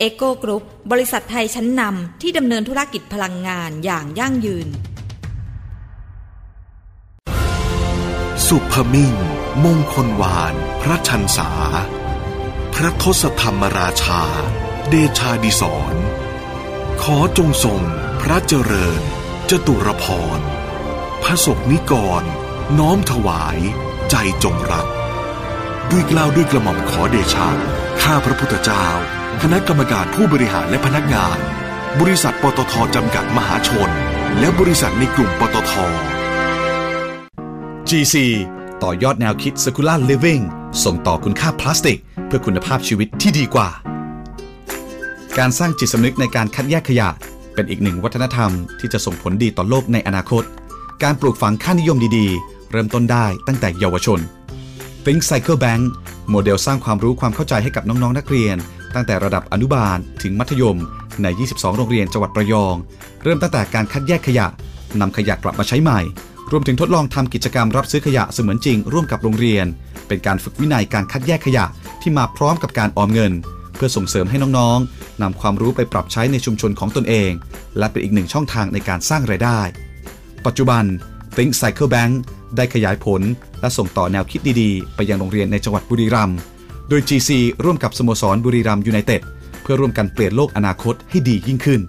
[0.00, 4.68] เอ็กโกกรุ๊ปบริษัทไทยชั้นนำที่ดำเนินธุรกิจพลังงานอย่างยั่งยืน
[8.46, 9.14] ศุภมิ่ง
[9.64, 11.50] มงคลวาร พระชันษา
[12.74, 14.22] พระทศธรรมราชา
[14.88, 15.62] เดชาดิส
[15.94, 15.96] ร
[17.02, 17.80] ขอจงทรง
[18.22, 19.02] พระเจริญ
[19.50, 20.04] จตุรพ
[20.36, 20.38] ร
[21.22, 22.24] พสกนิกรร
[22.78, 23.58] น้อมถวาย
[24.10, 24.86] ใจจงรัก
[25.90, 27.48] ด้วยกล่าวด้วยกระหม่อมขอเดชา
[28.02, 28.86] ข้าพระพุทธเจ้า
[29.42, 31.36] คณะกรรมการผู้บริหารและพนักงาน
[32.00, 33.90] บริษัทปตทจำกัดมหาชน
[34.38, 35.72] และบริษัทในกลุ่มปตท
[37.88, 38.14] GC
[38.82, 40.42] ต่อยอดแนวคิด Circular Living
[40.84, 43.68] ส่งต่อคุณค่าพลาสติก เพื่อคุณภาพชีวิตที่ดีกว่า
[45.38, 47.08] การสร้างจิตสำนึกในการคัดแยกขยะ
[47.54, 50.44] เป็นอีกหนึ่งวัฒนธรรมที่จะส่งผลดีต่อโลกในอนาคต
[51.02, 54.20] การปลูกฝังค่านิยมดีๆ เริ่มต้นได้ตั้งแต่เยาวชน
[55.04, 55.82] Think Cycle Bank
[56.30, 58.58] โมเดลสร้างความรู้ความเข้าใจให้กับน้องๆนักเรียน
[58.94, 60.78] ตั้งแต่ระดับอนุบาลถึงมัธยม
[61.22, 62.74] ใน 22 โรงเรียนจังหวัดระยอง
[63.22, 64.46] เริ่มตั้งแต่การคัดแยกขยะ
[65.00, 66.00] นำขยะกลับมาใช้ใหม่
[66.50, 69.66] รวมถึงทดลองทำกิจกรรมรับซื้อขยะเสมือนจริง ร่วมกับโรงเรียน
[70.08, 71.64] เป็นการฝึกวินัยการคัดแยกขยะ
[72.02, 73.32] ที่มาพร้อมกับการออมเงิน
[73.76, 77.30] เพื่อส่งเสริมให้น้องๆนำความรู้ไปปรับใช้ในชุมชนของตนเอง
[77.78, 79.60] และเป็นอีกหนึ่งช่องทางในการสร้างรายได้
[80.46, 80.84] ปัจจุบัน
[81.36, 82.12] Think Cycle Bank
[82.56, 83.22] ได้ขยายผล
[83.60, 86.38] และส่งต่อแนวคิดดีๆ ไปยังโรงเรียนในจังหวัดบุรีรัมย์
[86.88, 87.30] โดย GC
[87.64, 89.22] ร่วมกับสโมสรบุรีรัมย์ยูไนเต็ด
[89.62, 91.80] เพื่อร่วมกันเปลี่ยนโลกอนาคตให้ดียิ่งขึ้น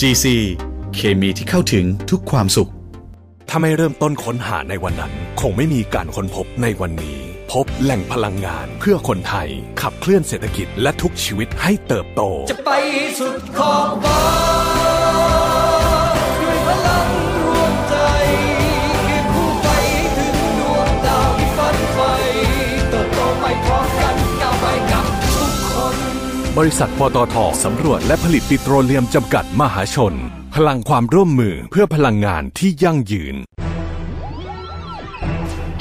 [0.00, 0.26] GC
[0.94, 2.70] เคมีที่เข้าถึงทุกความสุข
[3.48, 7.18] ถ้าไม่เริ่มต้นค้นหาในวันนั้น คงไม่มีการค้นพบในวันนี้
[7.52, 9.48] พบแหล่งพลังงานเพื่อคนไทย
[9.80, 12.70] ขับเคลื่อนเศรษฐกิจและทุกชีวิตให้เติบโต จะไป
[13.18, 14.67] สุดขอบฟ้า
[26.56, 30.14] บริษัทปตทสำรวจและผลิตปิโตรเลียมจำกัดมหาชน
[30.54, 33.36] พลังความร่วมมือเพื่อพลังงานที่ยั่งยืน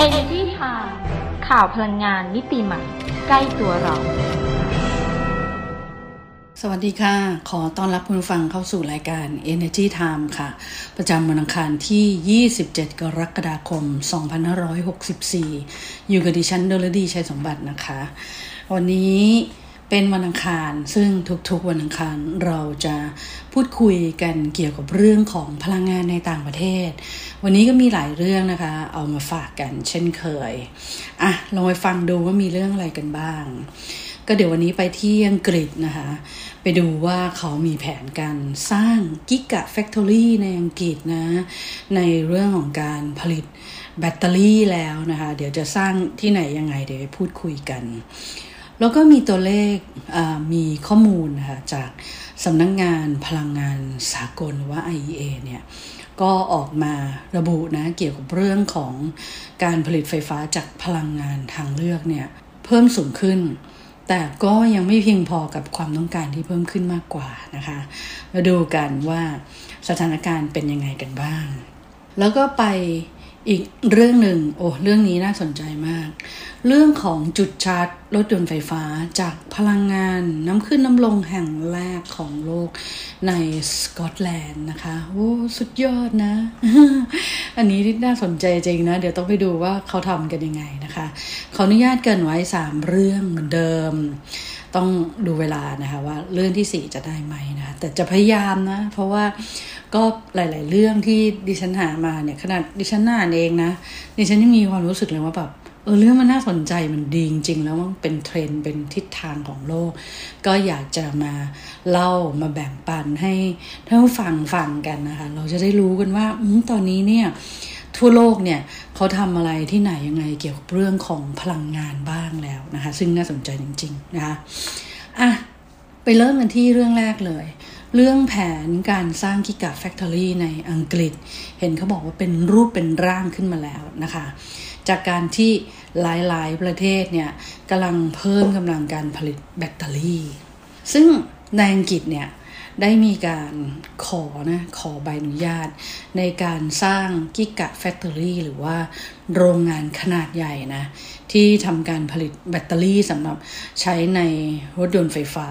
[0.05, 0.91] Energy Time
[1.47, 2.81] ข่าวพลังงานมิติใหม่
[3.27, 3.95] ใกล้ตัวเรา
[6.61, 7.15] สวัสดีค่ะ
[7.49, 10.49] ขอต้อนรับคุณผู้ฟังเข้าสู่รายการ Energy Time ค่ะ
[10.97, 13.83] ประจำวันอังคารที่ 27 กรกฎาคม
[14.97, 17.99] 2564 อยู่กับดิฉันโดลดีชัยสมบัตินะคะ
[18.73, 19.21] วันนี้
[19.89, 21.09] เป็นวันอังคาร ซึ่ง
[21.49, 22.95] ทุกๆวันอังคารเราจะ
[23.53, 26.89] พูดคุยกันเกี่ยวกับเรื่องของพลังงานในต่างประเทศ
[27.43, 30.53] วันนี้ก็มีหลายเรื่องนะคะ เอามาฝากกันเช่นเคย
[31.21, 33.45] อะลองไปฟังดูว่ามีเรื่องอะไรกันบ้าง
[34.27, 36.09] ก็เดี๋ยววันนี้ไปที่อังกฤษนะคะ
[36.61, 38.37] ไปดูว่าเขามีแผนการ
[38.71, 38.97] สร้าง
[39.29, 41.25] กิกะแฟคทอรี่ในอังกฤษนะ
[41.95, 43.45] ในเรื่องของการผลิต
[43.99, 47.83] แบตเตอรี่แล้วนะคะ เดี๋ยวจะสร้างที่ไหนยังไงเดี๋ยวไปพูดคุยกัน
[48.79, 49.77] แล้วก็มีตัวเลข
[50.53, 51.89] มีข้อมูลนะคะจาก
[52.43, 53.79] สำนักงงานพลังงาน
[54.13, 55.63] สากลหรือว่า IEA เนี่ย
[56.21, 56.93] ก็ออกมา
[57.37, 58.93] ระบุนะเกี่ยวกับเรื่องของ
[59.63, 62.27] การผลิตไฟฟ้าจากพลังงานทางเลือกเนี่ย
[62.65, 63.39] เพิ่มสูงขึ้น
[64.07, 67.79] แต่ก็ยังไม่เพียงพอกับความต้องการที่เพิ่มขึ้นมากกว่านะคะ
[68.33, 69.21] มาดูกันว่า
[69.89, 71.45] สถานการณ์เป็นยังไงกันบ้าง
[72.19, 72.63] แล้วก็ไป
[73.49, 76.09] อีกเรื่องหนึ่งโอ้เรื่องนี้น่าสนใจมาก
[76.67, 78.83] เรื่องของจุดชาร์จรถยนต์ไฟฟ้า
[79.19, 82.69] จากพลังงานน้ำขึ้นน้ำลงแห่งแรกของโลก
[83.27, 83.31] ใน
[83.81, 86.33] สกอตแลนด์นะคะโอ้สุดยอดนะ
[87.57, 91.05] อันนี้น่าสนใจจริงนะ เดี๋ยวต้องไปดูว่าเขาทำกันยังไงนะคะ
[91.55, 93.93] ขออนุญาตเกินไว้ 3 เรื่องเหมือนเดิม
[94.75, 94.87] ต้อง
[95.27, 99.23] ดูเวลานะคะว่าเรื่องที่ 4 จะได้ไหมนะแต่จะพยายามนะ เพราะว่า
[99.95, 100.01] ก็
[100.35, 103.71] หลาย ๆ เรื่องที่ดิฉันหามาเนี่ยขนาดดิฉันอ่านเองนะ
[104.17, 105.51] ดิฉันยังมีความรู้สึกเลยว่าแบบ
[105.83, 109.91] เออเรื่องมันน่าสนใจมันดีจริง ๆ แล้วมันเป็นเทรนด์เป็นทิศทางของโลก
[110.45, 111.33] ก็อยากจะมา
[111.91, 112.11] เล่า
[112.41, 113.33] มาแบ่งปันให้
[113.87, 117.27] ท่านผู้ฟังฟังกันนะคะ เราจะได้รู้กันว่าอตอนนี้เนี่ย
[117.99, 118.59] ทั่วโลกเนี่ย
[118.95, 124.35] เขาทำอะไรที่ไหนยังไงเกี่ยวกับเรื่องของพลังงานบ้างแล้วนะคะ ซึ่งน่าสนใจจริง ๆ นะคะ
[125.19, 125.29] อะ
[126.03, 127.45] ไปเริ่มกันที่เรื่องแรกเลย
[127.95, 128.35] เรื่องแผ
[128.65, 131.13] นการสร้างกิกะแฟคทอรี่ในอังกฤษ
[131.59, 134.25] เห็นเขาบอกว่าเป็นรูปเป็นร่างขึ้นมาแล้วนะคะ
[134.89, 135.51] จากการที่
[136.01, 137.29] หลายๆ ประเทศเนี่ย
[137.69, 140.23] กำลังเพิ่มกำลังการผลิตแบตเตอรี่
[140.93, 141.05] ซึ่ง
[141.57, 142.27] ในอังกฤษเนี่ย
[142.81, 143.53] ได้มีการ
[144.05, 145.69] ขอนะขอใบอนุญาต
[146.17, 148.77] ในการสร้างกิกะแฟคทอรี่หรือว่า
[149.35, 150.83] โรงงานขนาดใหญ่นะ
[151.31, 153.37] ที่ทำการผลิตแบตเตอรี่สำหรับ
[153.81, 154.21] ใช้ใน
[154.77, 155.49] รถยนต์ไฟฟ้า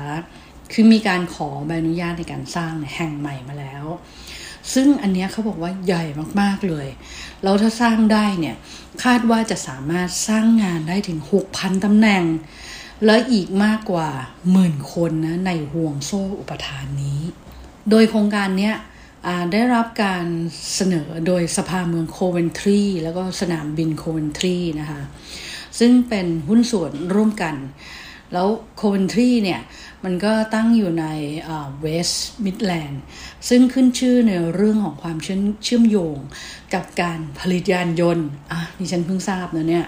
[0.72, 3.84] คือมีการขอใบอนุญาตในการสร้างแห่งใหม่มาแล้ว
[4.74, 6.04] ซึ่งอันนี้เขาบอกว่าใหญ่
[6.40, 6.88] มากๆเลย
[7.42, 8.56] แล้วถ้าสร้างได้เนี่ย
[9.04, 11.18] คาดว่าจะสามารถสร้างงานได้ถึง
[11.52, 12.24] 6,000ตำแหน่ง
[13.04, 14.08] และอีกมากกว่า
[14.52, 17.20] หมื่นคนนะในห่วงโซ่อุปทานนี้
[17.90, 18.72] โดยโครงการนี้
[19.52, 20.26] ได้รับการ
[20.74, 25.00] เสนอโดยสภาเมืองโคเวนทรีแล้วก็สนามบินโคเวนทรีนะคะ
[25.78, 27.54] ซึ่งเป็นหุ้นส่วนร่วมกัน
[28.32, 29.60] แล้วโคเวนทรีเนี่ย
[30.04, 31.06] มันก็ตั้งอยู่ใน
[31.80, 33.02] เวสต์มิดแลนด์
[33.48, 35.16] ซึ่งขึ้นชื่อในเรื่องของความ
[35.64, 36.16] เชื่อมโยง
[36.74, 39.86] กับการผลิตยานยนต์อะดิฉันเพิ่งทราบนะเนี่ย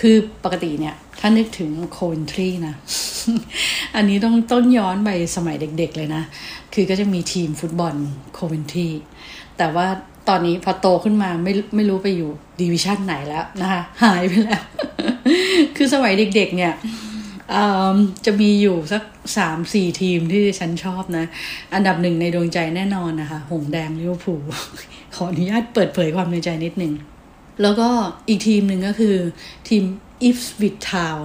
[0.00, 2.74] คือปกติเนี่ย ถ้านึกถึงโคเวนทรีนะ
[3.96, 6.22] อันนี้ต้องต้องย้อนไปสมัยเด็กๆเลยนะ
[6.74, 7.94] คือก็จะมีทีมฟุตบอล
[8.34, 8.88] โคเวนทรี
[9.58, 9.86] แต่ว่า
[10.28, 12.30] ตอนนี้พอโตขึ้นมาไม่ไม่รู้ไปอยู่
[12.60, 14.62] division ไหนแล้วนะคะ หายไปแล้ว
[15.76, 16.72] คือสมัยเด็กๆเนี่ย
[18.26, 19.02] จะมีอยู่สัก
[19.36, 21.24] สามสี่ทีมที่ฉันชอบนะ
[21.74, 24.42] อันดับหนึ่งในดวงใจแน่นอนนะคะ หงส์แดงลิเวอร์พูล
[25.14, 26.92] ขออนุญาตเปิดเผยความในใจนิดหนึ่ง
[27.62, 27.88] แล้วก็
[28.28, 29.16] อีกทีมหนึ่งก็คือ
[29.68, 29.84] ทีม
[30.28, 31.20] i f w i t Town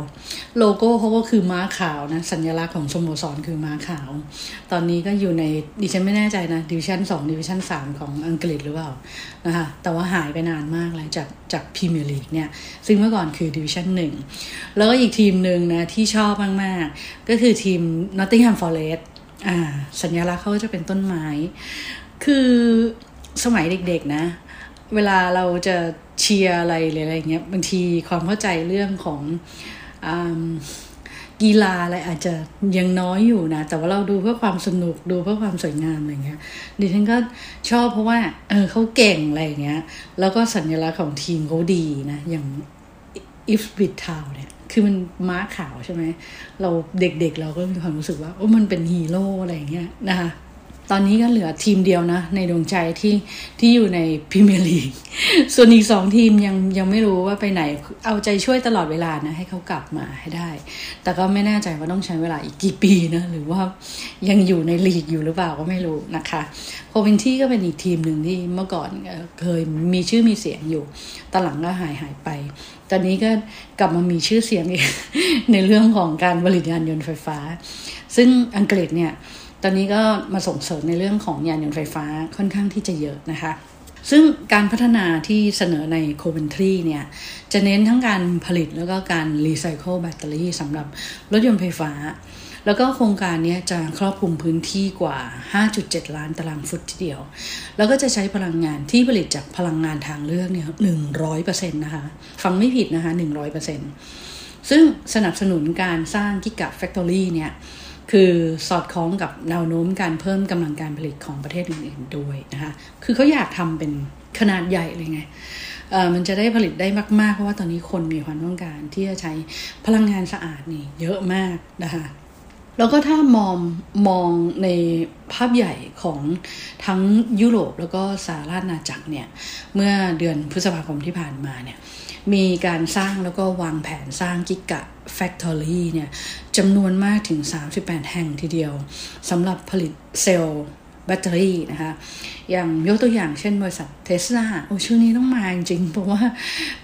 [0.58, 4.10] โลโก้เขาก็คือม้าขาวนะ สัญลักษณ์ของสโมสรคือม้าขาว
[4.72, 5.44] ตอนนี้ก็อยู่ใน
[5.82, 8.92] ดิฉันไม่แน่ใจนะ division 2 division 3 ของอังกฤษหรือเปล่า
[9.46, 12.50] นะคะแต่ว่าหายไปนานมากแล้วจากจากพรีเมียร์ลีกเนี่ย
[12.88, 13.88] ซึ่งเมื่อก่อนคือดิวิชั่น
[14.34, 16.34] 1 แล้วก็อีกทีมหนึ่งนะที่ชอบ
[16.64, 17.82] มาก ๆ ก็คือทีม
[18.20, 19.02] Nottingham Forest
[19.48, 19.58] อ่า
[20.02, 21.26] สัญลักษณ์เขาจะเป็นต้นไม้
[22.26, 22.48] คือ
[23.44, 24.24] สมัยเด็ก ๆ นะ
[24.96, 25.78] เวลาเราจะ
[26.20, 29.22] เชียร์อะไรหรืออะไรเงี้ยบางทีความเข้าใจเรื่องของ
[30.06, 30.08] อ
[31.44, 32.34] กีฬาอะไรอาจจะ
[32.78, 36.40] ยังน้อยอยู่นะ แต่ว่าเราดูเพื่อความสนุกดูเพื่อความสวยงามอะไรเงี้ย
[36.80, 37.18] ดิฉันก็
[37.70, 38.20] ชอบเพราะว่า
[38.50, 39.82] เออเขาเก่งอะไรเงี้ย
[40.20, 42.46] แล้วก็สัญลักษณ์ของทีมเขาดีนะ อย่าง
[43.50, 44.96] อิฟบิททาวเนี่ยคือมัน
[45.30, 46.04] ม้าขาวใช่ไหม
[46.62, 46.70] เรา
[47.00, 50.30] เด็กๆ เราก็มีความรู้สึกว่า โอ้มันเป็นฮีโร่อะไรเงี้ยนะคะ
[50.92, 53.16] ตอนนี้ก็เหลือทีมเดียวนะ ในดวงใจที่
[53.60, 54.00] ที่อยู่ใน
[54.30, 54.90] พรีเมียร์ลีก
[55.56, 57.62] ส่วนอีกสองทีมยังยังไม่รู้ว่าไปไหน
[58.06, 60.50] เอาใจช่วยตลอดเวลานะ ให้เขากลับมาให้ได้
[61.04, 63.62] แต่ก็ไม่แน่ใจว่าต้องใช้เวลาอีกกี่ปีนะ หรือว่า
[64.30, 66.42] ยังอยู่ในลีกอยู่หรือเปล่าก็ไม่รู้นะคะ
[66.90, 68.90] โคเวนทรีก็เป็นอีกทีมหนึ่งที่เมื่อก่อน
[69.42, 69.62] เคย
[69.94, 70.84] มีชื่อมีเสียงอยู่
[71.34, 72.30] ตอนหลังก็หายหายไป
[72.90, 73.32] ตอนนี้ก็
[73.80, 74.86] กลับมามีชื่อเสียงอีก
[75.52, 77.38] ในเรื่องของการผลิตยานยนต์ไฟฟ้า
[78.16, 79.14] ซึ่งอังกฤษเนี่ย
[79.64, 80.02] ตอนนี้ก็
[80.34, 82.06] มาส่งเสริมในเรื่องของยานยนต์ไฟฟ้า
[82.38, 83.52] ค่อนข้างที่จะเยอะนะคะ
[84.10, 84.24] ซึ่ง
[84.54, 87.04] การพัฒนาที่เสนอในโคเวนทรีเนี่ย
[87.54, 90.88] จะเน้นทั้งการผลิตแล้วก็การรีไซเคิลแบตเตอรี่สำหรับ
[91.32, 91.92] รถยนต์ไฟฟ้า
[92.66, 95.18] แล้วก็โครงการนี้จะครอบคลุมพื้นที่กว่า
[95.66, 97.20] 5.7 ล้านตารางฟุตทีเดียว
[97.78, 100.66] แล้วก็จะใช้พลังงานที่ผลิตจากพลังงานทางเลือกเนี่ย
[101.24, 102.04] 100%นะคะ
[102.44, 103.12] ฟังไม่ผิดนะคะ
[103.92, 104.84] 100%ซึ่ง
[105.14, 107.52] สนับสนุนการสร้างกิกะแฟคทอรี่เนี่ย
[108.14, 108.32] คือ
[108.70, 112.72] สอดคล้องกับแนวโน้มการเพิ่มกำลังการผลิตของประเทศอื่นๆด้วยนะคะ
[113.04, 113.92] คือเขาอยากทำเป็น
[114.40, 115.22] ขนาดใหญ่เลยไง
[116.14, 116.88] มันจะได้ผลิตได้
[117.22, 119.34] มากๆ เพราะว่าตอนนี้คนมีความต้องการที่จะใช้
[119.86, 122.06] พลังงานสะอาดนี่เยอะมากนะคะ
[122.78, 123.58] แล้วก็ถ้ามอง
[124.08, 124.30] มอง
[124.64, 124.68] ใน
[125.34, 126.20] ภาพใหญ่ของ
[126.86, 127.02] ทั้ง
[127.42, 129.28] ยุโรปแล้วก็สหราชอาณาจักรเนี่ย
[129.76, 131.78] เมื่อเดือนพฤษภาคมที่ผ่านมาเนี่ย
[132.34, 134.82] มีการสร้างแล้วก็วางแผนสร้างกิกะ
[135.14, 136.10] แฟคทอรี่เนี่ย
[136.58, 137.40] จำนวนมากถึง
[137.76, 138.74] 38 แห่งทีเดียว
[139.30, 140.66] สำหรับผลิตเซลล์
[141.08, 141.92] แบตเตอรี่นะคะ
[142.52, 146.22] อย่างยกตัวอย่างเช่นบริษัทเทสลาโอ้ชื่อนี้ต้องมาจริงเพราะว่า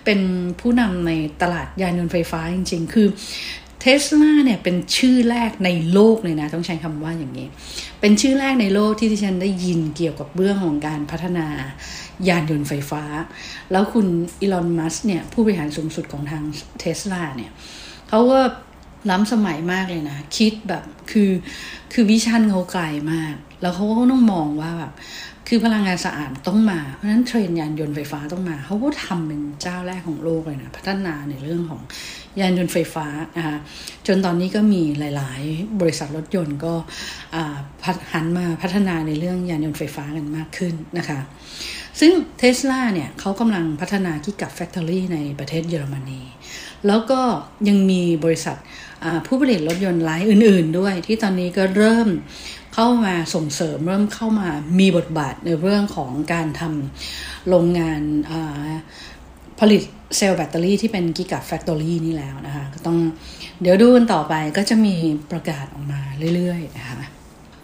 [0.05, 0.19] เป็น
[0.59, 3.07] ผู้นำในตลาดยานยนต์ไฟฟ้าจริงๆ คือ
[3.81, 7.47] เทสลาเนี่ยเป็นชื่อแรกในโลกเลยนะ ต้องใช้คำว่าอย่างนี้
[8.01, 11.47] เป็นชื่อแรกในโลกที่ที่ฉันได้ยินเกี่ยวกับเรื่องของการพัฒนา
[12.27, 13.03] ยานยนต์ไฟฟ้า
[13.71, 14.07] แล้วคุณ
[14.41, 16.43] อีลอน มัสเนี่ย ผู้บริหารสูงสุดของทาง
[16.79, 17.51] เทสลาเนี่ย
[18.09, 18.39] เขาก็
[19.09, 21.31] ล้ำสมัยมากเลยนะ คิดแบบคือ
[21.93, 24.93] คือ vision เขาไกลมาก แล้วเขาก็ต้องมองว่าแบบ
[25.47, 31.81] คือพลังงานสะอาดต้องมา เพราะฉะนั้นเทรนด์ยานยนต์ไฟฟ้าต้องมา เขาก็ทำเป็นเจ้าแรกของโลกเลยนะ พัฒนาในเรื่องของ
[32.39, 33.57] ยานยนต์ไฟฟ้านะคะ
[34.07, 36.73] จนตอนนี้ก็มีหลาย ๆ บริษัทรถยนต์ก็
[38.13, 41.19] หันมาพัฒนาในเรื่องยานยนต์ไฟฟ้ากันมากขึ้นนะคะ
[41.99, 46.21] ซึ่งเทสลาเนี่ยเขากำลังพัฒนา Gigafactory ในประเทศเยอรมนี
[46.87, 47.21] แล้วก็
[47.67, 48.57] ยังมีบริษัท
[49.25, 52.07] ผู้ผลิตรถยนต์รายอื่น ๆ ด้วย ที่ตอนนี้ก็เริ่ม
[52.73, 58.01] เข้ามาส่งเสริมเริ่มเข้ามามีบทบาทในเรื่องของการทำโรงงาน
[59.59, 59.81] ผลิต
[60.17, 62.97] เซลล์แบตเตอรี่ที่เป็นกิกะแฟคทอรี่นี่แล้วนะคะ ก็ต้อง
[63.61, 64.95] เดี๋ยวดูกันต่อไปก็จะมี
[65.31, 66.01] ประกาศออกมา
[66.35, 67.01] เรื่อย ๆ นะคะ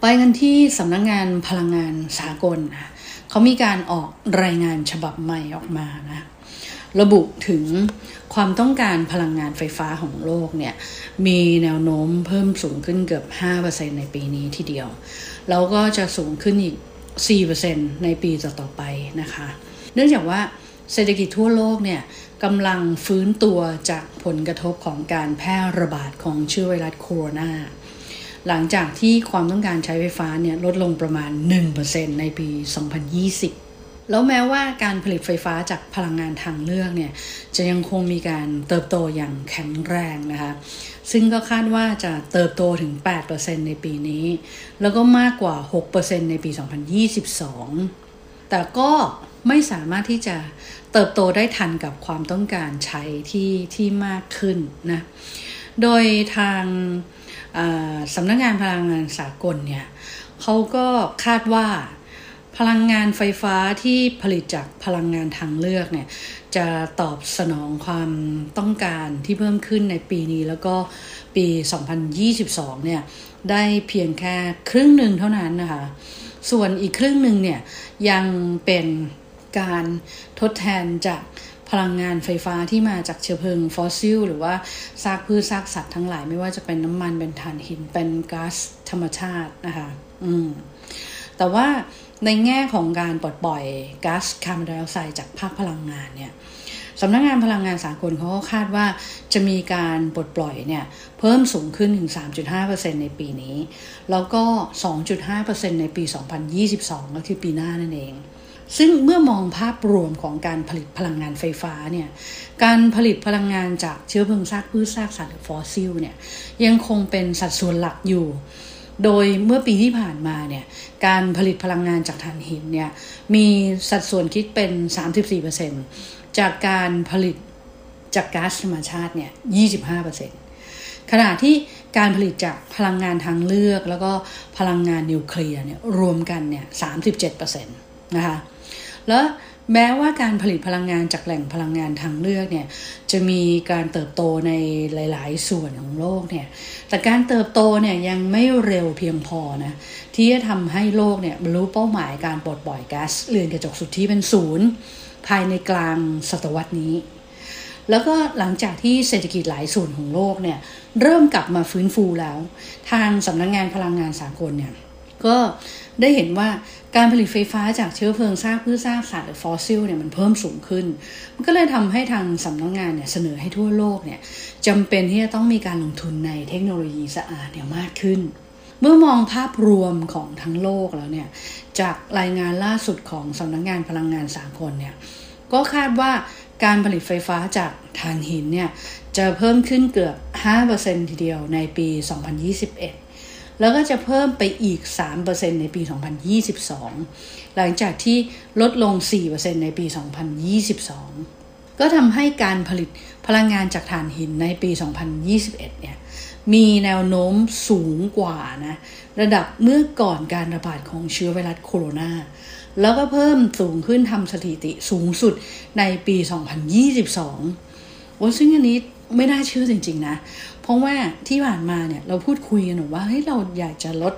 [0.00, 2.90] ไปกันที่สำนักงงานพลังงานสากลนะ
[3.30, 4.08] เขามีการออก
[4.42, 6.24] รายงานฉบับใหม่ออกมานะ
[7.00, 7.64] ระบุถึง
[8.34, 10.74] ความต้องการพลังงานไฟฟ้าของโลกเนี่ย
[11.26, 13.24] มีแนวโน้มเพิ่มสูงขึ้นเกือบ
[13.62, 14.88] 5%ในปีนี้ทีเดียว
[15.48, 16.76] แล้วก็จะสูงขึ้นอีก
[17.40, 18.82] 4%ในปีต่อๆไป
[19.20, 19.46] นะคะ
[19.94, 20.40] เนื่องจากว่า
[20.92, 22.02] เศรษฐกิจทั่วโลกเนี่ย
[22.44, 23.58] กำลังฟื้นตัว
[23.90, 27.50] จากผลกระทบของการแพร่ระบาดของเชื้อไวรัสโคโรนา
[28.48, 31.30] หลังจากที่ความต้องการใช้ไฟฟ้าเนี่ยลดลงประมาณ
[31.76, 32.48] 1%ในปี
[33.06, 33.65] 2020
[34.10, 37.12] แล้วแม้ว่าการผลิตไฟฟ้าจากพลังงานทางเลือกเนี่ย
[37.56, 40.52] จะยังคงมีการเติบโตอย่างแข็งแรงนะคะ
[41.10, 42.92] ซึ่งก็คาดว่าจะเติบโตถึง
[43.30, 44.26] 8%ในปีนี้
[44.80, 45.56] แล้วก็มากกว่า
[45.92, 46.50] 6%ในปี
[47.30, 48.90] 2022 แต่ก็
[49.48, 50.36] ไม่สามารถที่จะ
[50.92, 54.58] เติบโตได้ทันกับความต้องการใช้ที่ที่มากขึ้น
[54.92, 55.00] นะ
[55.82, 56.04] โดย
[56.36, 56.62] ทาง
[58.14, 59.86] สำนักงงานพลังงานสากลเนี่ย
[60.42, 60.86] เขาก็
[61.24, 61.66] คาดว่า
[62.58, 66.06] พลังงานไฟฟ้าที่ผลิตจากพลังงานทางเลือกเนี่ย
[66.56, 66.66] จะ
[67.00, 68.10] ตอบสนองความ
[68.58, 70.74] ต้องการที่เพิ่มขึ้นในปีนี้แล้วก็
[71.36, 71.46] ปี
[72.16, 73.02] 2022 เนี่ย
[73.50, 74.36] ได้เพียงแค่
[74.70, 75.84] ครึ่งหนึ่งเท่านั้นนะคะ
[76.50, 77.60] ส่วนอีกครึ่งหนึ่งเนี่ย
[78.10, 78.24] ยัง
[78.66, 78.86] เป็น
[79.60, 79.84] การ
[80.40, 81.22] ทดแทนจาก
[81.70, 84.54] พลังงานไฟฟ้าที่มาจากเชื้อเพลิงฟอสซิล หรือว่า
[85.02, 88.56] ซากพืชซากสัตว์ทั้งหลายไม่ว่าจะเป็นน้ำมันเป็นถ่านหินเป็นก๊าซ
[88.90, 89.88] ธรรมชาตินะคะ
[90.24, 90.48] อืม
[91.36, 91.66] แต่ว่า
[92.24, 93.64] ในแง่ของการปลดปล่อย
[94.04, 96.32] ก๊าซคาร์บอนไดออกไซด์จากภาคพลังงานเนี่ย
[97.00, 98.86] สำนักงงานพลังงานสากลเขาก็คาดว่า
[99.32, 100.84] จะมีการปลดปล่อยเนี่ย
[101.18, 102.10] เพิ่มสูงขึ้นถึง
[102.54, 103.56] 3.5%ในปีนี้
[104.10, 104.42] แล้วก็
[105.12, 106.04] 2.5%ในปี
[106.60, 108.14] 2022 ก็คือปีหน้านั่นเอง
[108.78, 112.08] ซึ่งเมื่อมองภาพรวมของการผลิตพลังงานไฟฟ้าเนี่ย
[112.64, 116.14] การผลิตพลังงานจากเชื้อเพลิงซากพืชซากสัตว์หรือฟอสซิลเนี่ย
[116.64, 118.26] ยังคงเป็นสัดส่วนหลักอยู่
[119.04, 120.64] โดยเมื่อปีที่ผ่านมาเนี่ย
[121.06, 122.90] การผลิตพลังงานจากถ่านหินเนี่ย
[123.34, 123.46] มี
[123.90, 124.72] สัดส่วนคิดเป็น
[125.54, 127.36] 34%จากการผลิต
[128.14, 129.30] จากก๊าซธรรมชาติเนี่ย
[130.40, 131.54] 25%ขณะที่
[131.98, 134.12] การผลิตจากพลังงานทางเลือก แล้วก็
[134.58, 136.64] พลังงานนิวเคลียร์เนี่ยรวมกันเนี่ย
[137.16, 138.36] 37%ะคะ
[139.08, 139.24] แล้ว
[139.72, 142.66] แม้ว่าการผลิตพลังงานจากแหล่งพลังงานทางเลือกเนี่ย
[143.10, 144.52] จะมีการเติบโตใน
[144.94, 146.46] หลาย ๆ ส่วนของโลกเนี่ย
[146.88, 149.72] แต่การเติบโตเนี่ยยังไม่เร็วเพียงพอนะ
[150.14, 154.66] ที่จะทำให้โลกเนี่ยบรรลุเป้าหมายการปลดปล่อยก๊าซเรือนกระจกสุทธิเป็นศูนย์
[155.28, 155.98] ภายในกลาง
[156.30, 156.94] ศตวรรษนี้
[157.90, 160.58] แล้วก็หลังจากที่เศรษฐกิจหลายส่วนของโลกเนี่ย
[161.00, 162.38] เริ่มกลับมาฟื้นฟูแล้ว
[162.90, 164.72] ทางสำนักงงานพลังงานสากลเนี่ย
[165.26, 165.36] ก็
[166.00, 166.48] ได้เห็นว่า
[166.94, 170.86] การผลิตไฟฟ้าจากเชื้อเพลิงซากพืชซากสัตว์หรือฟอสซิลเนี่ยมันเพิ่มสูงขึ้น
[171.34, 174.20] มันก็เลยทำให้ทางสำนักงงานเนี่ยเสนอให้ทั่วโลกเนี่ย
[174.66, 178.20] จำเป็นที่จะต้องมีการลงทุนในเทคโนโลยีสะอาดเนี่ยมากขึ้น
[178.80, 181.28] เมื่อมองภาพรวมของทั้งโลกแล้วเนี่ย
[181.80, 184.94] จากรายงานล่าสุดของสำนักงงานพลังงานสากลเนี่ย
[185.52, 186.12] ก็คาดว่า
[186.64, 188.68] การผลิตไฟฟ้าจากถ่านหินเนี่ย
[189.16, 190.16] จะเพิ่มขึ้นเกือบ
[190.62, 191.88] 5%ทีเดียวในปี
[192.50, 193.05] 2021
[193.60, 194.80] แล้วก็จะเพิ่มไปอีก
[195.20, 195.82] 3%ในปี
[196.44, 198.18] 2022 หลังจากที่
[198.60, 198.94] ลดลง
[199.28, 199.86] 4%ในปี
[201.02, 202.88] 2022 ก็ทำให้การผลิต
[203.26, 204.70] พลังงานจากถ่านหินในปี
[205.24, 205.96] 2021 เนี่ย
[206.54, 207.34] มีแนวโน้ม
[207.68, 208.76] สูงกว่านะ
[209.20, 212.10] ระดับเมื่อก่อนการระบาดของเชื้อไวรัสโคโรนา
[212.80, 215.34] แล้วก็เพิ่มสูงขึ้นทำสถิติสูงสุด
[215.78, 216.16] ในปี
[217.16, 218.78] 2022โอ้ซึ่งอันนี้
[219.16, 220.16] ไม่น่าเชื่อจริง ๆ นะ
[220.62, 220.94] เพราะว่า
[221.28, 224.14] ที่ผ่านมาเนี่ยเราพูดคุยกันว่าเฮ้ยเราอยากจะลด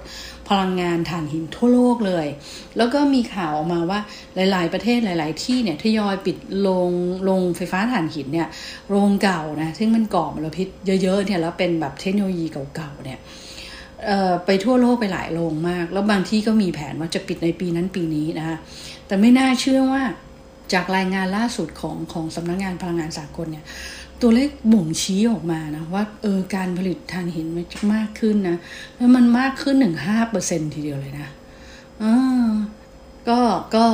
[0.49, 2.27] พลังงานถ่านหินทั่วโลกเลย
[2.77, 4.01] แล้วก็มีข่าวออกมาว่า
[4.35, 6.91] หลาย ๆ ประเทศหลาย ๆ ที่เนี่ยทยอยปิดโรง
[7.25, 8.49] โรงไฟฟ้าถ่านหินเนี่ย
[8.91, 10.69] โรงเก่านะซึ่งมันก่อมลพิษ
[11.03, 13.19] เยอะ ๆ เนี่ยแล้วเป็นแบบเทคโนโลยีเก่า ๆ เนี่ย
[14.47, 18.57] ไปทั่วโลกไปหลายโรงมาก แล้วบางที่ก็มีแผนว่าจะปิดในปีนั้นปีนี้นะคะ
[19.07, 20.03] แต่ไม่น่าเชื่อว่า
[20.73, 23.65] จากรายงานล่าสุดของของสำนักงงานพลังงานสากลเนี่ย
[24.23, 28.57] ตัวเลขบ่งชี้ออกมานะว่าเออการผลิตถ่านหินมันมากขึ้นนะ
[28.97, 31.29] แล้วมันมากขึ้นหนึ่งห้าเปอร์เซ็นทีเดียวเลยนะ
[32.03, 32.51] อ่า
[33.29, 33.41] ก็
[33.77, 33.87] ก็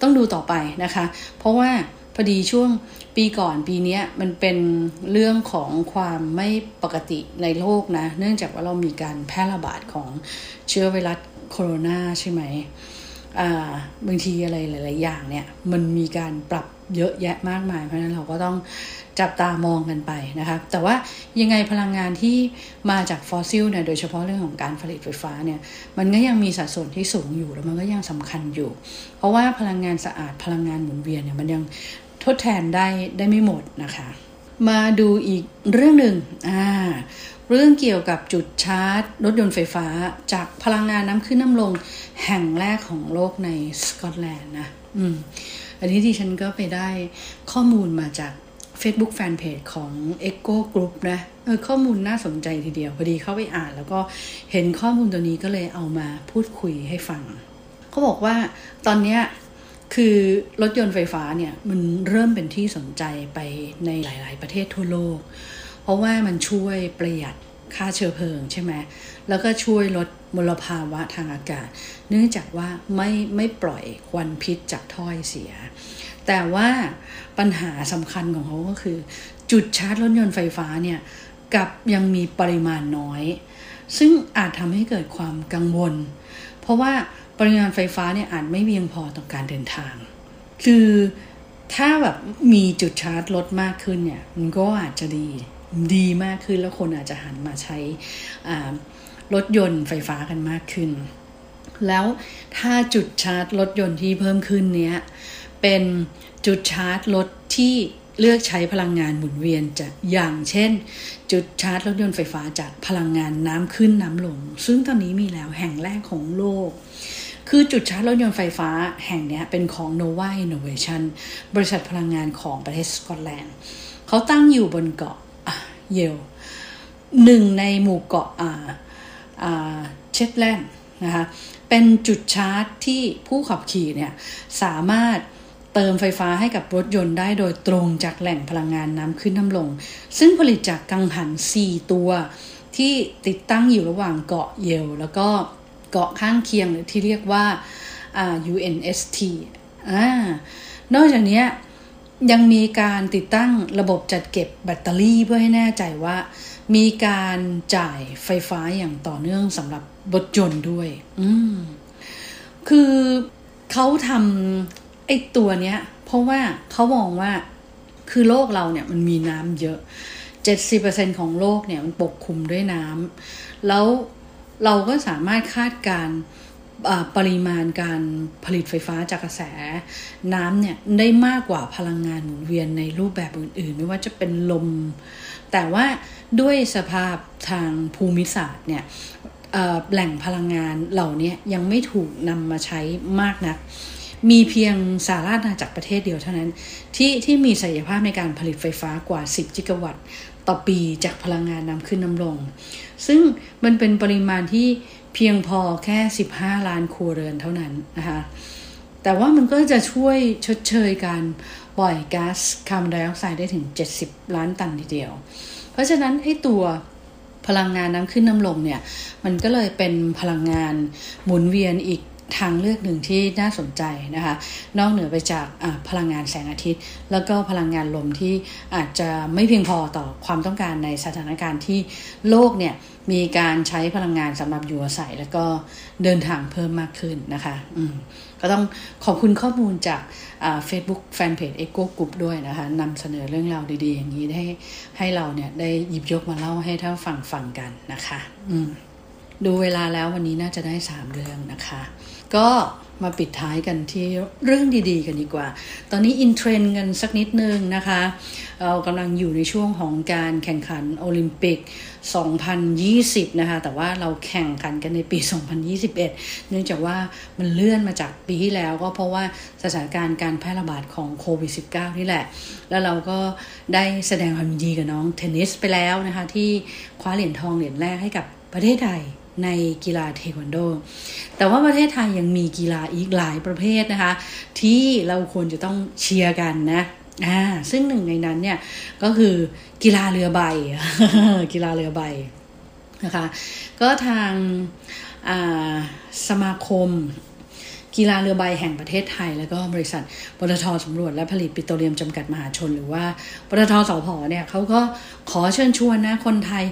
[0.00, 0.54] ต้องดูต่อไป
[0.84, 1.04] นะคะ
[1.38, 1.70] เพราะว่า
[2.14, 2.70] พอดีช่วง
[3.16, 4.56] ปีก่อนปีนี้มันเป็น
[5.12, 6.48] เรื่องของความไม่
[6.82, 10.08] ปกติในโลกนะ เนื่องจากว่าเรามีการแพร่ระบาดของ
[10.68, 11.18] เชื้อไวรัส
[11.50, 12.42] โคโรนาใช่ไหม
[14.06, 18.56] บางทีอะไรหลาย ๆ อย่างเนี่ย มันมีการปรับเยอะแยะมากมาย เพราะฉะนั้นเราก็ต้อง
[19.20, 20.94] จับตามองกันไปนะคะแต่ว่า
[21.40, 22.36] ยังไงพลังงานที่
[22.90, 25.58] มาจากฟอสซิลเนี่ยโดยเฉพาะเรื่องของการผลิตไฟฟ้าเนี่ย
[25.98, 28.70] มันก็ยังมีสัดส่วนที่สูงอยู่แล้วมันก็ยังสำคัญอยู่
[29.18, 31.62] เพราะว่าพลังงานสะอาดพลังงานหมุนเวียนเนี่ยมันยัง
[32.24, 32.86] ทดแทนได้
[33.18, 34.08] ได้ไม่หมดนะคะ
[34.68, 36.16] มาดูอีกเรื่องหนึ่ง
[36.48, 36.64] อ่า
[37.50, 39.86] เรื่องเกี่ยวกับจุดชาร์จ รถยนต์ไฟฟ้า
[40.32, 41.72] จากพลังงานน้ำขึ้นน้ำลง
[42.24, 43.50] แห่งแรกของโลกใน
[43.84, 45.16] สกอตแลนด์นะ อืม
[45.80, 46.88] อันนี้ที่ฉันก็ไปได้
[47.52, 48.32] ข้อมูลมาจาก
[48.82, 49.92] Facebook Fanpage ของ
[50.28, 54.00] Echo Group นะเออข้อมูลน่าสนใจทีเดียว พอดีเข้าไปอ่าน แล้วก็
[54.52, 57.22] เห็นข้อมูลตัวนี้ก็เลยเอามาพูดคุยให้ฟัง
[57.90, 58.34] เขาบอกว่า
[58.86, 59.18] ตอนนี้
[59.94, 60.16] คือ
[60.62, 63.38] รถยนต์ไฟฟ้าเนี่ยมันเริ่มเป็นที่สนใจไป
[63.86, 65.18] ในหลาย ๆ ประเทศทั่วโลก
[65.84, 67.36] เพราะว่ามันช่วยประหยัด
[67.74, 68.72] ค่าเชื้อเพลิงใช่ไหม
[69.28, 71.68] แล้วก็ช่วยลดมลภาวะทางอากาศ
[72.10, 75.52] เนื่องจากว่าไม่ไม่ปล่อยควันพิษจากถ้อยเสีย
[76.26, 76.68] แต่ว่า
[77.38, 78.98] ปัญหาสำคัญของเขาก็คือ
[79.52, 80.98] จุดชาร์จรถยนต์ไฟฟ้าเนี่ย
[81.54, 83.22] กับยังมีปริมาณน้อย
[83.98, 85.94] ซึ่งอาจทำให้เกิดความกังวล
[86.60, 86.92] เพราะว่า
[87.38, 89.94] ปริมาณไฟฟ้าเนี่ยอาจไม่เพียงพอต่อการเดินทาง
[90.64, 90.86] คือ
[91.74, 92.16] ถ้าแบบ
[92.52, 95.28] มีจุดชาร์จรถมากขึ้นเนี่ยมันก็อาจจะดี
[95.94, 97.78] ดีมากขึ้น แล้วคนอาจจะหันมาใช้
[99.34, 100.90] รถยนต์ไฟฟ้ากันมากขึ้น
[101.86, 102.04] แล้ว
[102.58, 104.96] ถ้าจุดชาร์จรถยนต์ที่เพิ่มขึ้นเนี้ย
[105.62, 105.82] เป็น
[106.46, 107.74] จุดชาร์จรถที่
[108.20, 110.70] เลือกใช้พลังงานหมุนเวียนจากอย่างเช่น
[111.32, 116.70] จุดชาร์จรถยนต์ไฟฟ้าจากพลังงานน้ำขึ้นน้ำลง ซึ่งตอนนี้มีแล้วแห่งแรกของโลก
[117.48, 118.70] คือจุดชาร์จรถยนต์ไฟฟ้า
[119.06, 121.02] แห่งนี้เป็นของ Nova Innovation
[121.54, 123.54] บริษัทพลังงานของประเทศสกอตแลนด์
[124.08, 125.16] เขาตั้งอยู่บนเกาะ
[125.94, 126.16] เยล
[127.24, 128.28] หนึ่งในหมู่เกาะ
[130.12, 130.70] เชตแลนด์
[131.04, 131.24] นะคะ
[131.68, 134.12] เป็นจุดชาร์จที่ผู้ขับขี่เนี่ย
[134.62, 135.18] สามารถ
[135.74, 139.68] เติมไฟฟ้าให้กับรถยนต์ได้โดยตรงจากแหล่งพลังงานน้ำขึ้นน้ำลง
[140.18, 141.30] ซึ่งผลิตจากกังหัน
[141.60, 142.10] 4 ตัว
[142.76, 142.92] ที่
[143.26, 145.28] ติดตั้งอยู่ระหว่างเกาะเยล แล้วก็
[145.90, 147.44] เกาะข้างเคียงหรือที่เรียกว่า
[148.54, 149.18] UNST
[149.90, 149.92] อ
[150.94, 151.42] นอกจากนี้
[152.30, 156.16] ยังมีการติดตั้งระบบจัดเก็บแบตเตอรี่เพื่อให้แน่ใจว่า
[156.74, 157.38] มีการ
[157.76, 159.82] จ่ายไฟฟ้าอย่างต่อเนื่องสำหรับ
[160.14, 160.88] รถยนต์ด้วย
[161.20, 161.54] อืม
[162.68, 162.92] คือ
[163.72, 166.40] เขาทำไอ้ตัวเนี้ย เพราะว่า
[166.72, 167.32] เขามองว่า
[168.10, 169.78] คือโลกเราเนี่ยมันมีน้ำเยอะ
[170.48, 173.86] 70%ของโลกเนี่ยมันปกคลุมด้วยน้ำแล้ว
[174.64, 176.08] เราก็สามารถคาดการ
[177.16, 178.00] ปริมาณการ
[178.44, 179.42] ผลิตไฟฟ้าจากกระแส
[180.34, 184.66] น้ำเนี่ยได้มากกว่าพลังงานหมุนเวียนในรูปแบบอื่นๆ ไม่ว่าจะเป็นลม
[185.52, 185.86] แต่ว่า
[186.40, 187.16] ด้วยสภาพ
[187.50, 188.84] ทางภูมิศาสตร์เนี่ย
[189.92, 192.80] แหล่งพลังงานเหล่านี้ยังไม่ถูกนำมาใช้
[193.20, 193.56] มากนัก
[194.30, 194.76] มีเพียง
[195.08, 196.50] สาราณาจากประเทศเดียวเท่านั้น
[196.96, 200.04] ที่ที่มีศักยภาพในการผลิตไฟฟ้ากว่า 10 จิกะวัตต์
[200.48, 202.36] ต่อปีจากพลังงานนำขึ้นนำลง
[203.06, 203.20] ซึ่ง
[203.64, 204.68] มันเป็นปริมาณที่
[205.14, 205.98] เพียงพอแค่
[206.34, 208.20] 15 ล้านครัวเรือนเท่านั้นนะคะ
[209.02, 211.22] แต่ว่ามันก็จะช่วยชดเชยการ
[211.78, 213.64] ปล่อยก๊าซคาร์บอนไดออกไซด์ได้ถึง
[214.00, 215.12] 70 ล้านตันทีเดียว
[215.72, 216.62] เพราะฉะนั้นไอ้ตัว
[217.46, 218.80] พลังงานน้ำขึ้นน้ำลงเนี่ย
[219.24, 220.74] มันก็เลยเป็นพลังงาน
[221.24, 222.00] หมุนเวียนอีก
[222.38, 223.82] ทางเลือกหนึ่งที่น่าสนใจ
[224.16, 224.34] นะคะ
[224.78, 225.46] นอกเหนือไปจาก
[225.88, 226.82] พลังงานแสงอาทิตย์
[227.12, 228.34] แล้วก็พลังงานลมที่
[228.74, 231.78] อาจจะไม่เพียงพอต่อความต้องการในสถานการณ์ที่
[232.28, 232.74] โลกเนี่ย
[233.12, 235.44] มีการใช้พลังงานสำหรับอยู่อาศัย แล้วก็
[236.04, 237.54] เดินทางเพิ่มมากขึ้นนะคะ
[238.40, 238.64] ก็ต้อง
[239.04, 240.02] ขอบคุณข้อมูลจาก
[240.66, 244.46] เฟซบุ๊กแฟนเพจเอ็กโกกรุ๊ปด้วยนะคะนำเสนอเรื่องราวดีๆ อย่างนี้ให้
[244.98, 248.18] ให้เราเนี่ยได้หยิบยกมาเล่าให้ท่านฟังฟังกันนะคะ
[249.46, 251.82] ดูเวลาแล้ววันนี้น่าจะได้สามเรื่องนะคะ
[252.36, 252.48] ก็
[253.02, 254.06] มาปิดท้ายกันที่
[254.44, 255.46] เรื่องดีๆ กันดีกว่า
[255.90, 258.00] ตอนนี้อินเทรนกันสักนิดนึงนะคะ
[258.62, 261.58] เรากำลังอยู่ในช่วงของการแข่งขันโอลิมปิก
[262.44, 265.18] 2020 นะคะ แต่ว่าเราแข่งขันกันในปี
[265.82, 265.96] 2021
[266.48, 266.96] เนื่องจากว่า
[267.38, 269.24] มันเลื่อนมาจากปีที่แล้วก็เพราะว่า
[269.62, 272.24] สถานการณ์การแพร่ระบาดของโควิด -19 นี่แหละ
[272.70, 273.18] แล้วเราก็
[273.74, 276.50] ได้แสดงความยินดีกับน้องเทนนิสไปแล้วนะคะ ที่
[277.00, 279.02] คว้าเหรียญทองเหรียญแรกให้กับประเทศไทย
[279.42, 279.48] ใน
[279.84, 280.56] กีฬาเทควันโด
[281.36, 284.12] แต่ว่าประเทศไทยยังมีกีฬาอีกหลายประเภทนะคะ
[284.60, 286.82] ที่เราควรจะต้องเชียร์กันนะ
[287.26, 288.58] อ่าซึ่งหนึ่งในนั้นเนี่ย
[289.02, 289.34] ก็คือ
[289.84, 290.40] กีฬาเรือใบ
[291.52, 292.02] กีฬาเรือใบ
[293.04, 293.24] นะคะ
[293.80, 294.32] ก็ทาง
[296.28, 296.90] สมาคม
[297.96, 300.02] กีฬาเรือใบแห่งประเทศไทย แล้วก็บริษัท
[300.38, 303.04] ปตทสำรวจและผลิตปิโตรเลียมจำกัดมหาชน หรือว่า
[303.48, 304.80] ปตทสพเนี่ยเขาก็
[305.30, 306.64] ขอเชิญชวนนะคนไทย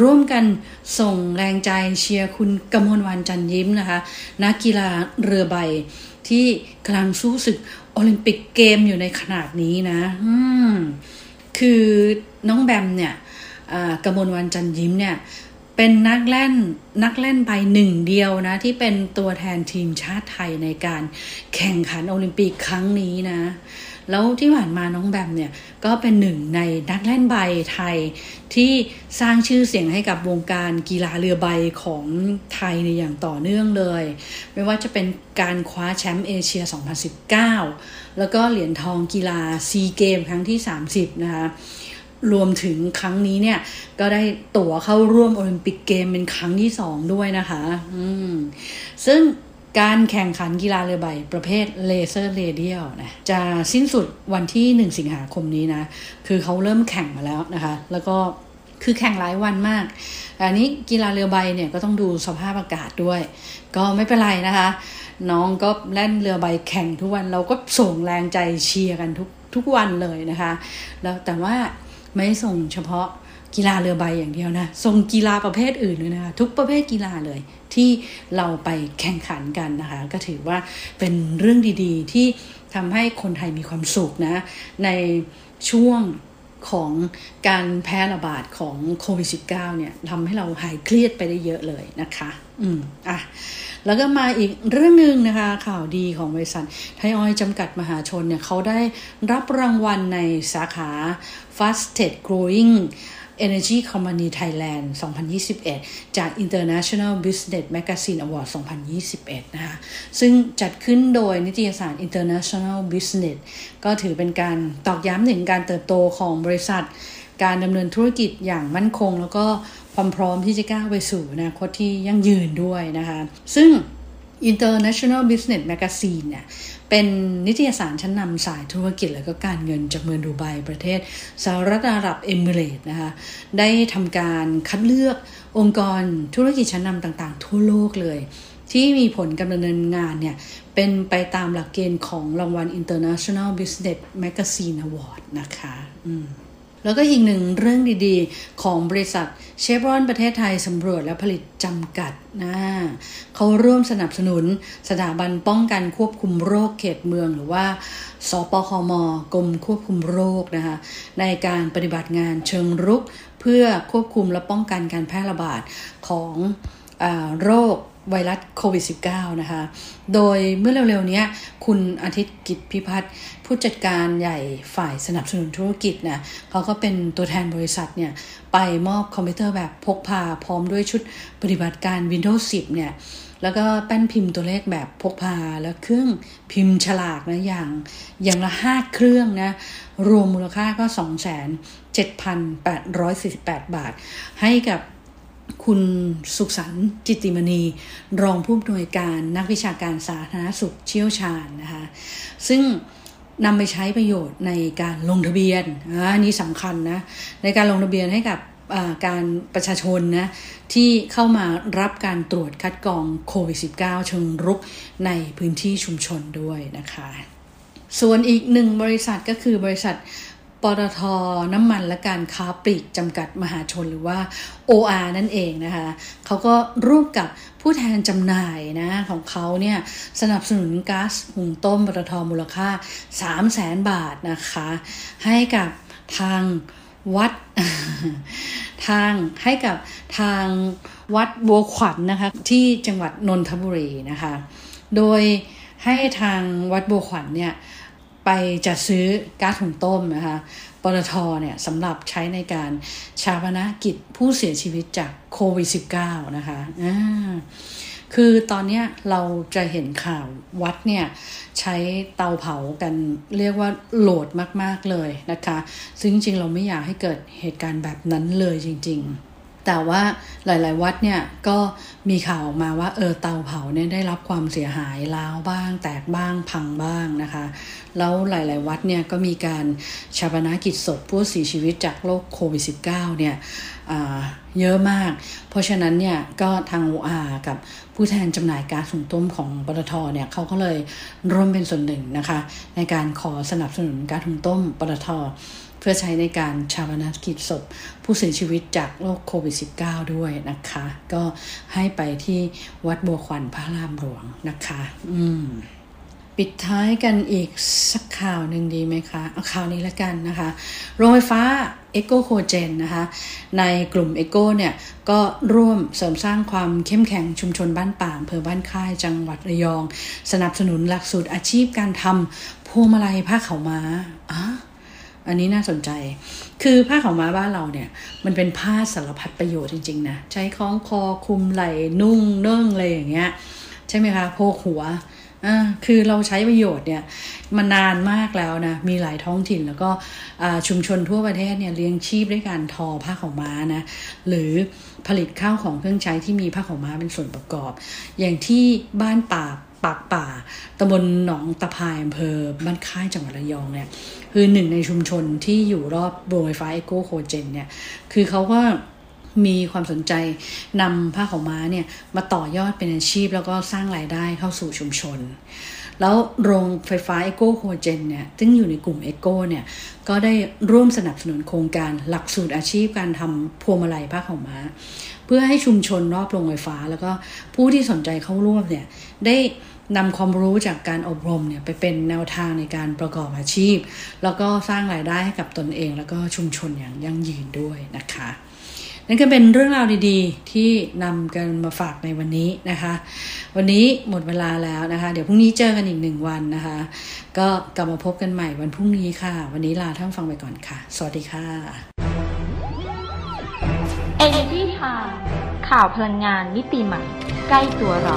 [0.00, 0.44] ร่วมกัน
[0.98, 3.98] ส่งแรงใจเชียร์คุณกมลวันจันยิ้มนะคะ
[4.42, 4.88] นักกีฬา
[5.24, 5.56] เรือใบ
[6.28, 6.44] ที่
[6.86, 7.56] กำลังสู้ศึก
[7.92, 10.00] โอลิมปิกเกมอยู่ในขนาดนี้นะ
[11.58, 11.82] คือ
[12.48, 13.14] น้องแบมเนี่ย
[14.04, 15.16] กมลวันจันยิ้มเนี่ย
[15.82, 16.54] เป็นนักเล่น
[17.04, 21.02] นักเล่นไปหนึ่งเดียวนะ ที่เป็นตัวแทนทีมชาติไทยในการ
[21.54, 23.40] แข่งขันโอลิมปิกครั้งนี้นะ
[24.10, 25.50] แล้วที่ผ่านมาน้องแบมเนี่ย
[25.84, 27.36] ก็เป็นหนึ่งในนักเล่นใบ
[27.72, 27.96] ไทย
[28.54, 28.72] ที่
[29.20, 31.48] สร้างชื่อเสียงให้กับวงการกีฬาเรือใบ
[31.82, 32.04] ของ
[32.54, 34.04] ไทยในอย่างต่อเนื่องเลย
[34.54, 35.06] ไม่ว่าจะเป็น
[35.40, 36.62] การคว้าแชมป์เอเชีย
[37.40, 40.58] 2019 แล้วก็เหรียญทองกีฬาซีเกมครั้งที่
[40.90, 41.46] 30 นะคะ
[42.32, 43.58] รวมถึงครั้งนี้เนี่ย
[44.00, 44.22] ก็ได้
[44.56, 47.62] ตั๋วเข้าร่วมโอลิมปิกเกมเป็นครั้งที่สองด้วยนะคะ
[47.94, 48.32] อืม
[49.06, 49.20] ซึ่ง
[49.80, 53.40] การแข่งขันกีฬาเรือใบประเภทเลเซอร์เรเดียลนะจะ
[53.72, 55.82] สิ้นสุดวันที่ 1 สิงหาคมนี้นะ
[56.26, 58.16] คือเขาเริ่มแข่งมาแล้วนะคะ แล้วก็
[58.82, 59.84] คือแข่งหลายวันมาก
[60.40, 63.20] อันนี้กีฬาเรือใบเนี่ยก็ต้องดูสภาพอากาศด้วย
[63.76, 64.68] ก็ไม่เป็นไรนะคะ
[65.30, 70.52] น้องก็เล่นเรือใบแข่งทุกวันเราก็ส่งแรงใจเชียร์กันทุกทุกวันเลยนะคะ
[71.02, 71.56] แล้วแต่ว่า
[72.14, 73.08] ไม่ส่งเฉพาะ
[73.56, 77.40] กีฬาเรือใบอย่างเดียวนะ ส่งกีฬาประเภทอื่นด้วยนะคะทุกประเภทกีฬาเลย
[77.74, 77.90] ที่
[78.36, 78.68] เราไป
[79.00, 80.58] แข่งขันกันนะคะ ก็ถือว่า
[80.98, 82.26] เป็นเรื่องดีๆ ที่
[82.74, 84.42] ทำให้คนไทยมีความสุขนะ
[84.84, 84.88] ใน
[85.70, 86.00] ช่วง
[86.70, 86.90] ของ
[87.48, 92.30] การแพร่ระบาดของโควิด -19 เนี่ยทำให้เราหายเครียดไปได้เยอะเลยนะคะ
[92.62, 93.18] อืม อะ
[93.86, 96.64] แล้วก็มาอีกเรื่องหนึ่งนะคะ ข่าวดีของบริษัท
[96.96, 98.80] ไทยออยจำกัดมหาชนเนี่ยเขาได้
[99.32, 100.18] รับรางวัลใน
[100.54, 100.90] สาขา
[101.60, 102.72] Fastest Growing
[103.46, 104.84] Energy Company Thailand
[105.50, 108.48] 2021 จาก International Business Magazine Award
[109.00, 109.76] 2021 นะคะ
[110.20, 113.38] ซึ่งจัดขึ้นโดยนิตยสาร International Business
[113.84, 116.84] ก็ถือเป็นการตอกย้ำถึงการเติบโตของบริษัท
[117.42, 119.44] การดำเนินธุรกิจอย่างมั่นคง แล้วก็
[119.94, 123.20] ความพร้อมที่จะก้าวไปสู่อนาคตที่ยั่งยืนด้วยนะคะ
[123.54, 123.70] ซึ่ง
[124.52, 126.44] International Business Magazine เนี่ย
[126.90, 127.06] เป็น
[127.46, 130.98] นิตยสารชั้นนำสายธุรกิจและก็การเงินจากเมืองดูไบประเทศ
[131.44, 133.10] สหรัฐอาหรับเอมิเรตนะคะ
[133.58, 135.16] ได้ทำการคัดเลือก
[135.58, 136.02] องค์กร
[136.36, 138.18] ธุรกิจชั้นนำต่างๆ ทั่วโลกเลย
[138.72, 140.36] ที่มีผลการดำเนินงานเนี่ย
[140.74, 145.74] เป็นไปตามหลักเกณฑ์ของรางวัล International Business Magazine Award นะคะ
[146.06, 146.26] อืม
[146.84, 149.26] แล้วก็อีกหนึ่งเรื่องดีๆ ของบริษัท
[149.60, 152.12] เชฟรอนประเทศไทยสำรวจและผลิตจำกัด
[152.42, 152.58] นะ
[153.34, 154.44] เขาร่วมสนับสนุน
[154.90, 157.64] สถาบันป้องกันควบคุมโรคเขตเมือง หรือว่า
[158.30, 158.92] สปคม
[159.34, 160.76] กรมควบคุมโรคนะคะ
[161.20, 163.02] ในการปฏิบัติงานเชิงรุก
[163.40, 165.60] เพื่อควบคุมและป้องกันการแพร่ระบาด
[166.08, 166.34] ของ
[167.02, 167.04] อ
[167.42, 167.76] โรค
[168.10, 169.62] ไวรัสโควิด -19 นะคะ
[170.14, 171.22] โดยเมื่อเร็วๆนี้
[171.64, 173.12] คุณอาทิตย์กิจพิพัฒน์
[173.44, 174.38] ผู้จัดการใหญ่
[174.76, 178.12] ฝ่ายสนับสนุนธุรกิจนะเขาก็เป็นตัวแทนบริษัทเนี่ย
[178.52, 178.58] ไป
[178.88, 181.00] มอบคอมพิวเตอร์แบบพกพาพร้อมด้วยชุด
[181.42, 182.92] ปฏิบัติการ Windows 10 เนี่ย
[183.42, 186.08] แล้วก็แป้นพิมพ์ตัวเลขแบบพกพา แล้วเครื่อง
[186.52, 187.68] พิมพ์ฉลากนะอย่าง
[188.24, 189.50] อย่างละห้าเครื่องนะ
[190.08, 193.92] รวมมูลค่าก็ 2,7,848 บาท
[194.40, 194.80] ให้กับ
[195.64, 195.80] คุณ
[196.36, 197.62] สุขสันต์จิติมณี
[198.22, 201.84] รองผู้อำนวยการนักวิชาการสาธารณสุขเชี่ยวชาญนะคะ
[202.48, 202.62] ซึ่ง
[203.44, 205.64] นำไปใช้ประโยชน์ในการลงทะเบียน
[206.14, 207.00] อันนี้สำคัญนะ
[207.42, 208.38] ในการลงทะเบียนให้กับ
[209.06, 210.28] การประชาชนนะ
[210.74, 211.46] ที่เข้ามา
[211.80, 214.60] รับการตรวจคัดกรองโควิด -19 เชิงรุก
[215.06, 217.08] ในพื้นที่ชุมชนด้วยนะคะ
[218.00, 219.96] ส่วนอีกหนึ่งบริษัทก็คือบริษัท
[220.62, 221.00] ปตท
[221.54, 224.18] น้ำมันและการค้าปลีกจำกัดมหาชนหรือว่า
[224.70, 225.88] OR นั่นเองนะคะ
[226.26, 226.54] เขาก็
[226.88, 227.28] ร่วมกับ
[227.60, 229.78] ผู้แทนจำหน่ายนะของเขาเนี่ย
[230.20, 232.68] สนับสนุนก๊าซหุงต้มปตทมูลค่า
[233.20, 234.68] 3 0 0แสนบาทนะคะ
[235.24, 235.68] ให้กับ
[236.18, 236.42] ทาง
[237.16, 237.32] วัด
[238.86, 239.76] ทางให้กับ
[240.18, 240.44] ทาง
[241.14, 244.32] วัดบัวขวัญนนะคะที่จังหวัดนนทบุรีนะคะ
[244.96, 245.22] โดย
[245.84, 246.40] ให้ทาง
[246.72, 247.52] วัดบัวขวัญเนี่ย
[248.32, 249.06] ไปจัดซื้อ
[249.42, 250.36] ก๊าซหุงต้มนะคะ
[250.82, 252.70] ปตทเนี่ยสำหรับใช้ในการ
[253.22, 255.68] ชาปนกิจผู้เสียชีวิตจากโควิด
[256.02, 257.30] -19 นะคะอ่า
[258.14, 259.20] คือตอนนี้เรา
[259.54, 260.26] จะเห็นข่าว
[260.62, 261.04] วัดเนี่ย
[261.60, 261.76] ใช้
[262.16, 262.94] เตาเผากัน
[263.38, 264.28] เรียกว่าโหลด
[264.62, 265.58] มาก ๆ เลยนะคะ
[266.00, 269.29] ซึ่งจริงเราไม่อยากให้เกิดเหตุการณ์แบบนั้นเลยจริง ๆ
[269.66, 270.02] แต่ว่า
[270.46, 271.58] หลาย ๆ วัดเนี่ยก็
[272.10, 277.44] มีข่าวออกมาว่าเออเตาเผาเนี่ยได้รับความเสียหายล้าวบ้าง แตกบ้างพังบ้างนะคะ
[277.98, 279.64] แล้วหลาย ๆ วัดเนี่ยก็มีการ
[280.18, 283.34] ชาปนากิจศพผู้เสียชีวิตจากโรคโควิด -19 เนี่ย
[284.60, 285.10] เยอะมาก
[285.50, 287.56] เพราะฉะนั้นเนี่ยก็ทางอากับ
[287.94, 290.76] ผู้แทนจำหน่ายก๊าซหุงต้มของปตทเนี่ยเขาก็เลย
[291.32, 292.38] ร่วมเป็นส่วนหนึ่งนะคะ
[292.76, 295.08] ในการขอสนับสนุนก๊าซหุงต้มปตท
[295.80, 297.62] เพื่อใช้ในการชาปนกิจศพ
[298.04, 301.22] ผู้เสียชีวิตจากโรคโควิด -19 ด้วยนะคะ ก็
[301.74, 302.40] ให้ไปที่
[302.86, 304.80] วัดบัวขวัญพระรามหลวงนะคะ
[305.12, 305.46] อืม
[306.38, 307.48] ปิดท้ายกันอีก
[307.92, 310.48] สักข่าวหนึ่งดีไหมคะ เอาข่าวนี้ละกันนะคะ
[310.96, 311.42] โรงไฟฟ้า
[311.92, 313.04] เอโกโคเจนนะคะ
[313.58, 313.62] ใน
[313.94, 314.72] กลุ่มเอโกเนี่ย
[315.10, 315.18] ก็
[315.54, 319.82] ร่วมเสริมสร้างความเข้มแข็งชุมชนบ้านป่าอำเภอบ้านค่ายจังหวัดระยอง
[320.32, 323.80] สนับสนุนหลักสูตรอาชีพการทำพวงมาลัยผ้าเขาม้า
[324.30, 324.42] อะ
[325.30, 325.90] อันนี้น่าสนใจ
[326.62, 327.88] คือผ้าขาวม้าบ้านเราเนี่ย
[328.24, 333.30] มันเป็นผ้าสารพัดประโยชน์จริงๆนะ ใช้คล้องคอคุมไหล่นุ่งเนื่งอะไรอย่างเงี้ย
[333.88, 334.82] ใช่ไหมคะโพกหัว
[335.46, 337.02] อ่าคือเราใช้ประโยชน์เนี่ย
[337.56, 339.90] มานานมากแล้วนะ มีหลายท้องถิ่นแล้วก็
[340.68, 343.82] ชุมชนทั่วประเทศเนี่ยเลี้ยงชีพด้วยการทอผ้าขาวม้านะ
[344.28, 344.50] หรือ
[345.06, 347.72] ผลิตข้าวของเครื่องใช้ที่มีผ้าขาวม้าเป็นส่วนประกอบ
[348.18, 348.64] อย่างที่
[349.02, 349.46] บ้านป่า
[349.84, 350.26] ปากป่า
[350.78, 353.88] ตำบลหนองตะพายอำเภอบ้านค่ายจังหวัดระยองเนี่ย
[354.32, 357.68] คือหนึ่งในชุมชนที่อยู่รอบโรงไฟฟ้าเอโกโคเจนเนี่ย
[358.12, 358.60] คือเขาก็
[359.46, 360.12] มีความสนใจ
[360.80, 365.18] นำผ้าขาวม้าเนี่ยมาต่อยอดเป็นอาชีพแล้วก็สร้างรายได้เข้าสู่ชุมชน
[366.00, 369.64] แล้วโรงไฟฟ้าเอโกโคเจนเนี่ยซึ่งอยู่ในกลุ่มเอโกเนี่ย
[370.08, 370.32] ก็ได้
[370.72, 374.58] ร่วมสนับสนุนโครงการหลักสูตรอาชีพการทำพวงมาลัยผ้าขาวม้า
[375.26, 377.10] เพื่อให้ชุมชนรอบโรงไฟฟ้า แล้วก็
[377.54, 378.86] ผู้ที่สนใจเข้าร่วมเนี่ย
[379.26, 379.36] ได้
[379.96, 383.76] นำความรู้จากการอบรมเนี่ยไปเป็นแนวทางในการประกอบอาชีพ
[384.22, 388.28] แล้วก็สร้างรายได้ให้กับตนเอง แล้วก็ชุมชนอย่างยั่งยืนด้วยนะคะ
[389.08, 390.70] นั่นก็เป็นเรื่องราวดีๆ ที่
[391.04, 392.92] นำกันมาฝากในวันนี้นะคะ
[393.56, 396.78] วันนี้หมดเวลาแล้วนะคะ เดี๋ยวพรุ่งนี้เจอกันอีกหนึ่งวันนะคะ
[397.38, 401.46] ก็กลับมาพบกันใหม่วันพรุ่งนี้ค่ะ วันนี้ลาท่านฟังไปก่อนค่ะ สวัสดีค่ะ
[404.26, 405.12] Energy Time
[405.68, 407.02] ข่าวพลังงานมิติใหม่
[407.48, 408.16] ใกล้ตัวเรา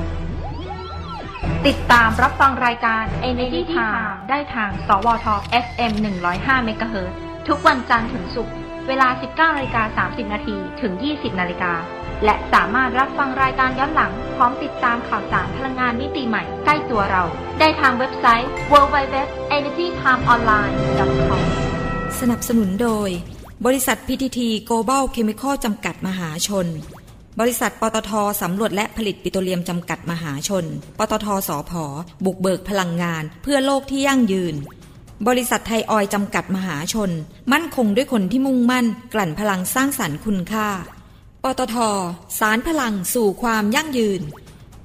[1.67, 5.25] ติดตามรับฟังรายการ Energy Time ได้ทาง สวท
[5.65, 5.93] FM
[6.29, 7.11] 105 MHz
[7.47, 8.55] ทุกวันจันทร์ถึงศุกร์
[8.87, 11.73] เวลา 19นาฬิกา30 นาที ถึง 20 นาฬิกา
[12.25, 17.23] และสามารถรับฟังรายการย้อนหลัง พร้อมติดตามข่าวสารพลังงานมิติใหม่ ใกล้ตัวเรา
[17.59, 21.41] ได้ทางเว็บไซต์ www.energytimeonline.com
[22.19, 23.09] สนับสนุนโดย
[23.65, 26.67] บริษัท PTT Global Chemical จำกัดมหาชน
[27.39, 30.65] บริษัทปตทสำรวจและผลิตปิโตรเลียมจำกัดมหาชน
[30.97, 31.83] ปตทสอพอ
[32.25, 34.55] บุกเบิกพลังงาน เพื่อโลกที่ยั่งยืน
[35.27, 37.11] บริษัทไทยออยจำกัดมหาชน
[37.51, 40.67] มั่นคงด้วยคนที่มุ่งมั่น กลั่นพลังสร้างสรรค์คุณค่า
[41.43, 41.77] ปตท
[42.39, 44.21] สารพลังสู่ความยั่งยืน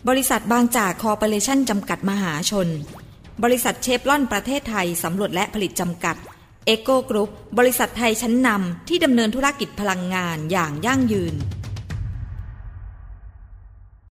[0.08, 2.68] บริษัทบางจากคอร์ปอเรชั่นจำกัดมหาชน
[3.42, 6.16] บริษัทเชฟรอนประเทศไทยสำรวจและผลิตจำกัด
[6.66, 11.34] เอ็กโกกรุ๊ปบริษัทไทยชั้นนำที่ดำเนินธุรกิจพลังงานอย่างยั่งยืน